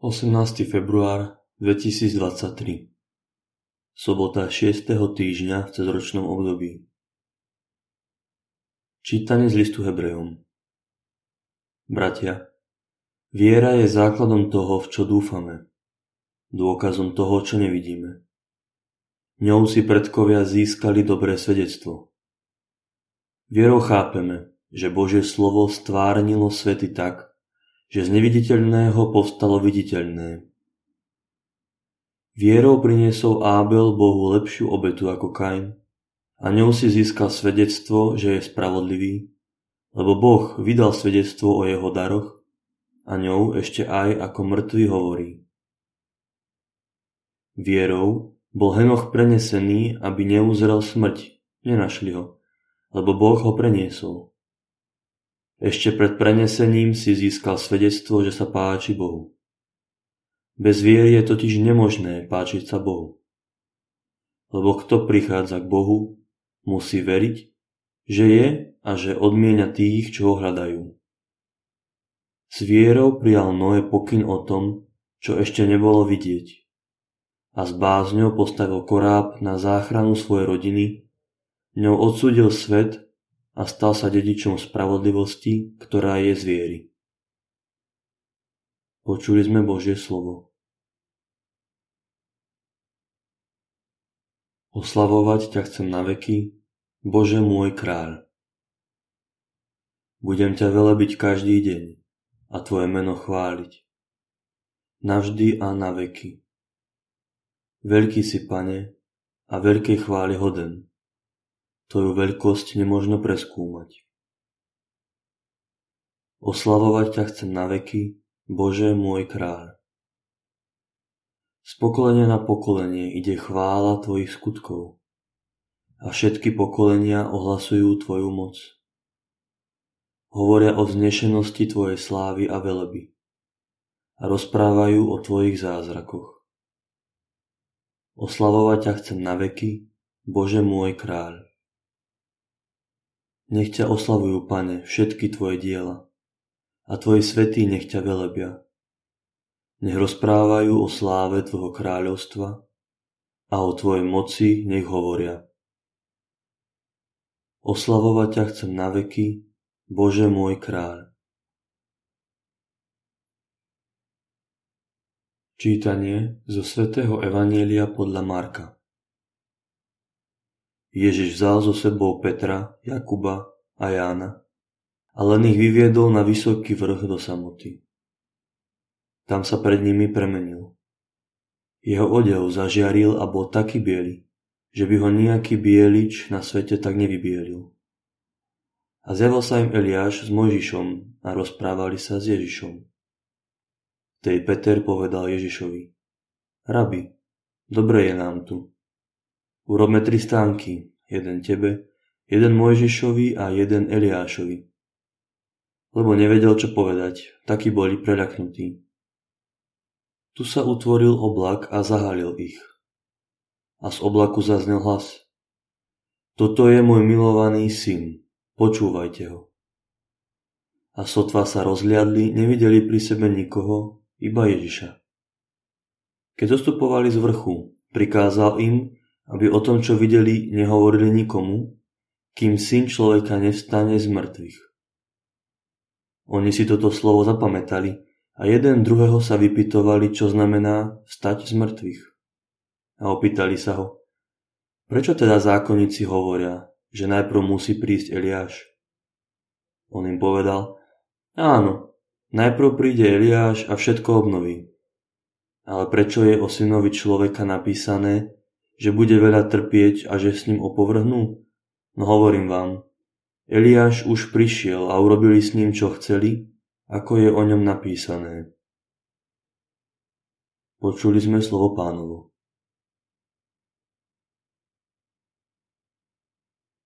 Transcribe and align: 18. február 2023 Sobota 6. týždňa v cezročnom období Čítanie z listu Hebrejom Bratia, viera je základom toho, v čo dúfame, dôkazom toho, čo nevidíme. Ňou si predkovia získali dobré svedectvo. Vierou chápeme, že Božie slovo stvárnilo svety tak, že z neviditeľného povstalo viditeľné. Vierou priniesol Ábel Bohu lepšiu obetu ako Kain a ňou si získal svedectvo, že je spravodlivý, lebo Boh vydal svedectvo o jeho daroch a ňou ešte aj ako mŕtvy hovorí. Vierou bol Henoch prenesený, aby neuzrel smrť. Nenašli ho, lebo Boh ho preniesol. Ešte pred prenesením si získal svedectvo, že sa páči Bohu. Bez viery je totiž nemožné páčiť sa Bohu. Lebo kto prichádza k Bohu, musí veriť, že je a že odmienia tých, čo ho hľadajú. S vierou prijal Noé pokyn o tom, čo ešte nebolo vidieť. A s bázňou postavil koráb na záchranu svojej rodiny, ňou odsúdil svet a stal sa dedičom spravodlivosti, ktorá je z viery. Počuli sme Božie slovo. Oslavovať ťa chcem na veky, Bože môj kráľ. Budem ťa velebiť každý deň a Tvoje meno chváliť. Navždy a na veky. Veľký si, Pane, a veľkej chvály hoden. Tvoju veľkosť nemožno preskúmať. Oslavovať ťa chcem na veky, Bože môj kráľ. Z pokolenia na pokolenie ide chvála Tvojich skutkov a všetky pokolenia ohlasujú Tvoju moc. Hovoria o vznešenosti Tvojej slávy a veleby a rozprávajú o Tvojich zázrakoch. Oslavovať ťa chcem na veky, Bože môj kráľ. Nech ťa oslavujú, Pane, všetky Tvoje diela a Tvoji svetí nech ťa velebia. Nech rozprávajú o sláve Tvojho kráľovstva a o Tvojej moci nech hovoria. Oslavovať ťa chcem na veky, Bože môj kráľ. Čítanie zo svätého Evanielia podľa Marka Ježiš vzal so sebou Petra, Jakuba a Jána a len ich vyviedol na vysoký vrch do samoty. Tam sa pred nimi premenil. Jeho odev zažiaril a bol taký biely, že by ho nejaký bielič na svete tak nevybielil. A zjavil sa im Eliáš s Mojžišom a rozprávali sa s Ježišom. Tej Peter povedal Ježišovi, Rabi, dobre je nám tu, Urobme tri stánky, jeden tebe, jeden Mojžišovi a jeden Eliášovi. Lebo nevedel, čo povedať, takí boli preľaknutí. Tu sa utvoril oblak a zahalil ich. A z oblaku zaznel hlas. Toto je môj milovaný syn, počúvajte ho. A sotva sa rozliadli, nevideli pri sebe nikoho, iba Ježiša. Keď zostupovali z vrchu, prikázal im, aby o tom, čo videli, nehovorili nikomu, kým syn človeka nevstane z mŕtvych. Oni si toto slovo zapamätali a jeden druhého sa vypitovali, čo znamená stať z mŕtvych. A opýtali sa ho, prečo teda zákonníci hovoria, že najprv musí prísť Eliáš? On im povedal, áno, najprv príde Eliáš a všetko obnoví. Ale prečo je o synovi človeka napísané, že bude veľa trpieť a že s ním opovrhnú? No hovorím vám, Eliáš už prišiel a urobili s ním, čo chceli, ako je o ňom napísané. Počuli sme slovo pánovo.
18. 0.00 0.64
február 0.64 1.36
2023 1.60 2.88
Sobota 3.92 4.48
6. 4.48 4.88
týždňa 4.96 5.68
v 5.68 5.70
cezročnom 5.76 6.24
období 6.24 6.88
Čítanie 9.04 9.52
z 9.52 9.60
listu 9.60 9.84
Hebrejom 9.84 10.40
Bratia, 11.84 12.48
viera 13.36 13.76
je 13.76 13.92
základom 13.92 14.48
toho, 14.48 14.80
v 14.80 14.88
čo 14.88 15.04
dúfame, 15.04 15.68
dôkazom 16.48 17.12
toho, 17.12 17.44
čo 17.44 17.60
nevidíme. 17.60 18.24
Ňou 19.44 19.68
si 19.68 19.84
predkovia 19.84 20.48
získali 20.48 21.04
dobré 21.04 21.36
svedectvo. 21.36 22.08
Vierou 23.52 23.84
chápeme, 23.84 24.48
že 24.72 24.88
Božie 24.88 25.20
slovo 25.20 25.68
stvárnilo 25.68 26.48
svety 26.48 26.88
tak, 26.96 27.29
že 27.90 28.06
z 28.06 28.08
neviditeľného 28.14 29.10
povstalo 29.10 29.58
viditeľné. 29.58 30.46
Vierou 32.38 32.78
priniesol 32.78 33.42
Ábel 33.42 33.98
Bohu 33.98 34.30
lepšiu 34.38 34.70
obetu 34.70 35.10
ako 35.10 35.34
Kain 35.34 35.74
a 36.38 36.46
ňou 36.54 36.70
si 36.70 36.86
získal 36.86 37.28
svedectvo, 37.28 38.14
že 38.14 38.38
je 38.38 38.46
spravodlivý, 38.46 39.28
lebo 39.92 40.12
Boh 40.14 40.44
vydal 40.62 40.94
svedectvo 40.94 41.60
o 41.60 41.62
jeho 41.66 41.90
daroch 41.90 42.40
a 43.04 43.18
ňou 43.18 43.58
ešte 43.58 43.82
aj 43.82 44.22
ako 44.30 44.40
mŕtvy 44.46 44.84
hovorí. 44.86 45.30
Vierou 47.58 48.38
bol 48.54 48.70
Henoch 48.78 49.10
prenesený, 49.10 49.98
aby 49.98 50.22
neuzrel 50.24 50.78
smrť. 50.78 51.42
Nenašli 51.66 52.14
ho, 52.16 52.40
lebo 52.94 53.12
Boh 53.18 53.36
ho 53.36 53.52
preniesol. 53.52 54.32
Ešte 55.60 55.92
pred 55.92 56.16
prenesením 56.16 56.96
si 56.96 57.12
získal 57.12 57.60
svedectvo, 57.60 58.24
že 58.24 58.32
sa 58.32 58.48
páči 58.48 58.96
Bohu. 58.96 59.36
Bez 60.56 60.80
viery 60.80 61.12
je 61.20 61.22
totiž 61.28 61.60
nemožné 61.60 62.24
páčiť 62.32 62.64
sa 62.64 62.80
Bohu. 62.80 63.20
Lebo 64.56 64.80
kto 64.80 65.04
prichádza 65.04 65.60
k 65.60 65.68
Bohu, 65.68 66.16
musí 66.64 67.04
veriť, 67.04 67.36
že 68.08 68.24
je 68.24 68.46
a 68.80 68.90
že 68.96 69.12
odmienia 69.12 69.68
tých, 69.68 70.16
čo 70.16 70.32
ho 70.32 70.34
hľadajú. 70.40 70.96
S 72.48 72.64
vierou 72.64 73.20
prijal 73.20 73.52
Noé 73.52 73.84
pokyn 73.84 74.24
o 74.24 74.40
tom, 74.42 74.88
čo 75.20 75.36
ešte 75.36 75.68
nebolo 75.68 76.08
vidieť. 76.08 76.56
A 77.60 77.68
s 77.68 77.76
bázňou 77.76 78.32
postavil 78.32 78.80
koráb 78.88 79.44
na 79.44 79.60
záchranu 79.60 80.16
svojej 80.16 80.48
rodiny, 80.48 80.84
ňou 81.76 82.00
odsúdil 82.00 82.48
svet 82.48 83.09
a 83.54 83.66
stal 83.66 83.96
sa 83.96 84.12
dedičom 84.12 84.58
spravodlivosti, 84.58 85.78
ktorá 85.80 86.22
je 86.22 86.32
z 86.38 86.42
viery. 86.42 86.78
Počuli 89.02 89.42
sme 89.42 89.64
Božie 89.64 89.96
slovo. 89.96 90.52
Oslavovať 94.70 95.50
ťa 95.50 95.60
chcem 95.66 95.90
na 95.90 96.06
veky, 96.06 96.54
Bože 97.02 97.42
môj 97.42 97.74
kráľ. 97.74 98.22
Budem 100.20 100.52
ťa 100.52 100.68
velebiť 100.68 101.16
každý 101.16 101.58
deň 101.64 101.82
a 102.52 102.56
Tvoje 102.60 102.86
meno 102.86 103.16
chváliť. 103.16 103.72
Navždy 105.00 105.64
a 105.64 105.72
na 105.72 105.96
veky. 105.96 106.44
Veľký 107.88 108.20
si, 108.20 108.44
Pane, 108.44 108.92
a 109.48 109.56
veľkej 109.56 110.04
chvály 110.04 110.36
hoden. 110.36 110.89
Tvoju 111.90 112.14
veľkosť 112.14 112.78
nemožno 112.78 113.18
preskúmať. 113.18 114.06
Oslavovať 116.38 117.06
ťa 117.18 117.22
chcem 117.34 117.50
na 117.50 117.66
veky, 117.66 118.22
Bože 118.46 118.94
môj 118.94 119.26
kráľ. 119.26 119.74
Z 121.66 121.82
pokolenia 121.82 122.30
na 122.30 122.38
pokolenie 122.38 123.18
ide 123.18 123.34
chvála 123.34 123.98
Tvojich 124.06 124.30
skutkov 124.30 125.02
a 125.98 126.14
všetky 126.14 126.54
pokolenia 126.54 127.26
ohlasujú 127.26 127.98
Tvoju 128.06 128.30
moc. 128.30 128.54
Hovoria 130.30 130.78
o 130.78 130.86
vznešenosti 130.86 131.66
Tvojej 131.66 131.98
slávy 131.98 132.46
a 132.46 132.62
veleby 132.62 133.10
a 134.22 134.30
rozprávajú 134.30 135.10
o 135.10 135.16
Tvojich 135.18 135.58
zázrakoch. 135.58 136.38
Oslavovať 138.14 138.78
ťa 138.78 138.92
chcem 139.02 139.18
na 139.18 139.34
veky, 139.34 139.90
Bože 140.22 140.62
môj 140.62 140.94
kráľ. 140.94 141.49
Nech 143.50 143.74
ťa 143.74 143.90
oslavujú, 143.90 144.46
Pane, 144.46 144.86
všetky 144.86 145.34
Tvoje 145.34 145.58
diela 145.58 146.06
a 146.86 146.94
Tvoji 146.94 147.22
svetí 147.22 147.66
nech 147.66 147.90
ťa 147.90 148.02
velebia. 148.02 148.62
Nech 149.82 149.98
rozprávajú 149.98 150.74
o 150.78 150.86
sláve 150.86 151.42
Tvojho 151.42 151.74
kráľovstva 151.74 152.48
a 153.50 153.56
o 153.58 153.70
Tvojej 153.74 154.06
moci 154.06 154.62
nech 154.70 154.86
hovoria. 154.86 155.50
Oslavovať 157.66 158.28
ťa 158.38 158.44
chcem 158.54 158.70
na 158.70 158.90
veky, 158.94 159.46
Bože 159.90 160.30
môj 160.30 160.58
kráľ. 160.62 161.10
Čítanie 165.58 166.40
zo 166.46 166.62
svätého 166.62 167.18
Evanielia 167.20 167.90
podľa 167.90 168.22
Marka 168.22 168.79
Ježiš 170.90 171.38
vzal 171.38 171.62
so 171.62 171.70
sebou 171.70 172.18
Petra, 172.18 172.74
Jakuba 172.82 173.46
a 173.78 173.86
Jána 173.90 174.42
a 175.14 175.20
len 175.26 175.42
ich 175.46 175.58
vyviedol 175.58 176.14
na 176.14 176.22
vysoký 176.22 176.72
vrch 176.78 177.06
do 177.06 177.18
samoty. 177.18 177.82
Tam 179.26 179.42
sa 179.46 179.58
pred 179.58 179.82
nimi 179.82 180.10
premenil. 180.10 180.74
Jeho 181.84 182.06
odev 182.08 182.50
zažiaril 182.50 183.18
a 183.18 183.24
bol 183.28 183.48
taký 183.48 183.80
biely, 183.80 184.26
že 184.70 184.86
by 184.86 184.96
ho 185.00 185.08
nejaký 185.10 185.60
bielič 185.60 186.30
na 186.32 186.42
svete 186.44 186.78
tak 186.78 186.94
nevybielil. 186.96 187.70
A 189.06 189.16
zjavil 189.16 189.40
sa 189.40 189.60
im 189.60 189.72
Eliáš 189.72 190.28
s 190.28 190.30
Mojžišom 190.30 191.20
a 191.24 191.28
rozprávali 191.32 191.96
sa 191.96 192.20
s 192.20 192.28
Ježišom. 192.28 192.84
Tej 194.20 194.38
Peter 194.44 194.84
povedal 194.84 195.32
Ježišovi, 195.32 195.88
Rabi, 196.68 197.08
dobre 197.72 198.12
je 198.12 198.14
nám 198.16 198.44
tu, 198.44 198.69
Urobme 199.70 200.02
tri 200.02 200.18
stánky, 200.18 200.90
jeden 201.06 201.46
tebe, 201.46 201.86
jeden 202.26 202.58
Mojžišovi 202.58 203.38
a 203.38 203.54
jeden 203.54 203.86
Eliášovi. 203.86 204.66
Lebo 205.94 206.10
nevedel, 206.18 206.58
čo 206.58 206.74
povedať, 206.74 207.38
takí 207.46 207.70
boli 207.70 208.02
preľaknutí. 208.02 208.82
Tu 210.34 210.42
sa 210.42 210.66
utvoril 210.66 211.14
oblak 211.14 211.70
a 211.70 211.86
zahalil 211.86 212.34
ich. 212.42 212.58
A 213.78 213.94
z 213.94 214.02
oblaku 214.02 214.42
zaznel 214.42 214.82
hlas. 214.82 215.22
Toto 216.34 216.66
je 216.66 216.82
môj 216.82 217.06
milovaný 217.06 217.70
syn, 217.70 218.26
počúvajte 218.58 219.30
ho. 219.30 219.54
A 220.98 221.06
sotva 221.06 221.46
sa 221.46 221.62
rozliadli, 221.62 222.34
nevideli 222.34 222.82
pri 222.82 222.98
sebe 222.98 223.30
nikoho, 223.30 224.02
iba 224.18 224.50
Ježiša. 224.50 224.98
Keď 226.34 226.58
zostupovali 226.58 227.06
z 227.14 227.22
vrchu, 227.22 227.70
prikázal 227.94 228.58
im, 228.58 228.98
aby 229.30 229.46
o 229.46 229.62
tom, 229.62 229.78
čo 229.78 229.94
videli, 229.94 230.50
nehovorili 230.50 231.14
nikomu, 231.14 231.78
kým 232.34 232.58
syn 232.58 232.90
človeka 232.90 233.38
nevstane 233.38 233.94
z 233.98 234.06
mŕtvych. 234.10 234.58
Oni 236.30 236.50
si 236.54 236.66
toto 236.66 236.94
slovo 236.94 237.26
zapamätali 237.26 238.06
a 238.38 238.46
jeden 238.46 238.86
druhého 238.86 239.18
sa 239.18 239.34
vypitovali, 239.34 240.14
čo 240.14 240.30
znamená 240.30 241.02
stať 241.06 241.50
z 241.50 241.52
mŕtvych. 241.58 242.00
A 243.02 243.10
opýtali 243.10 243.58
sa 243.58 243.78
ho, 243.78 243.86
prečo 244.86 245.14
teda 245.14 245.42
zákonníci 245.42 246.06
hovoria, 246.06 246.70
že 246.90 247.10
najprv 247.10 247.40
musí 247.42 247.78
prísť 247.78 248.14
Eliáš? 248.14 248.66
On 249.90 250.06
im 250.06 250.22
povedal, 250.22 250.78
áno, 251.34 251.98
najprv 252.30 252.78
príde 252.78 253.06
Eliáš 253.10 253.66
a 253.66 253.74
všetko 253.74 254.10
obnoví. 254.26 254.70
Ale 255.66 255.86
prečo 255.90 256.22
je 256.26 256.38
o 256.38 256.46
synovi 256.46 256.94
človeka 256.94 257.42
napísané, 257.42 258.39
že 258.80 258.96
bude 258.96 259.12
veľa 259.12 259.52
trpieť 259.52 260.08
a 260.08 260.16
že 260.16 260.32
s 260.32 260.48
ním 260.48 260.64
opovrhnú? 260.64 261.44
No 262.00 262.04
hovorím 262.08 262.48
vám, 262.48 262.70
Eliáš 263.44 264.08
už 264.08 264.32
prišiel 264.32 264.88
a 264.88 264.96
urobili 264.96 265.42
s 265.44 265.52
ním, 265.52 265.76
čo 265.76 265.92
chceli, 266.00 266.48
ako 266.88 267.20
je 267.20 267.28
o 267.28 267.42
ňom 267.44 267.60
napísané. 267.60 268.48
Počuli 270.80 271.20
sme 271.20 271.44
slovo 271.44 271.76
pánovo. 271.76 272.29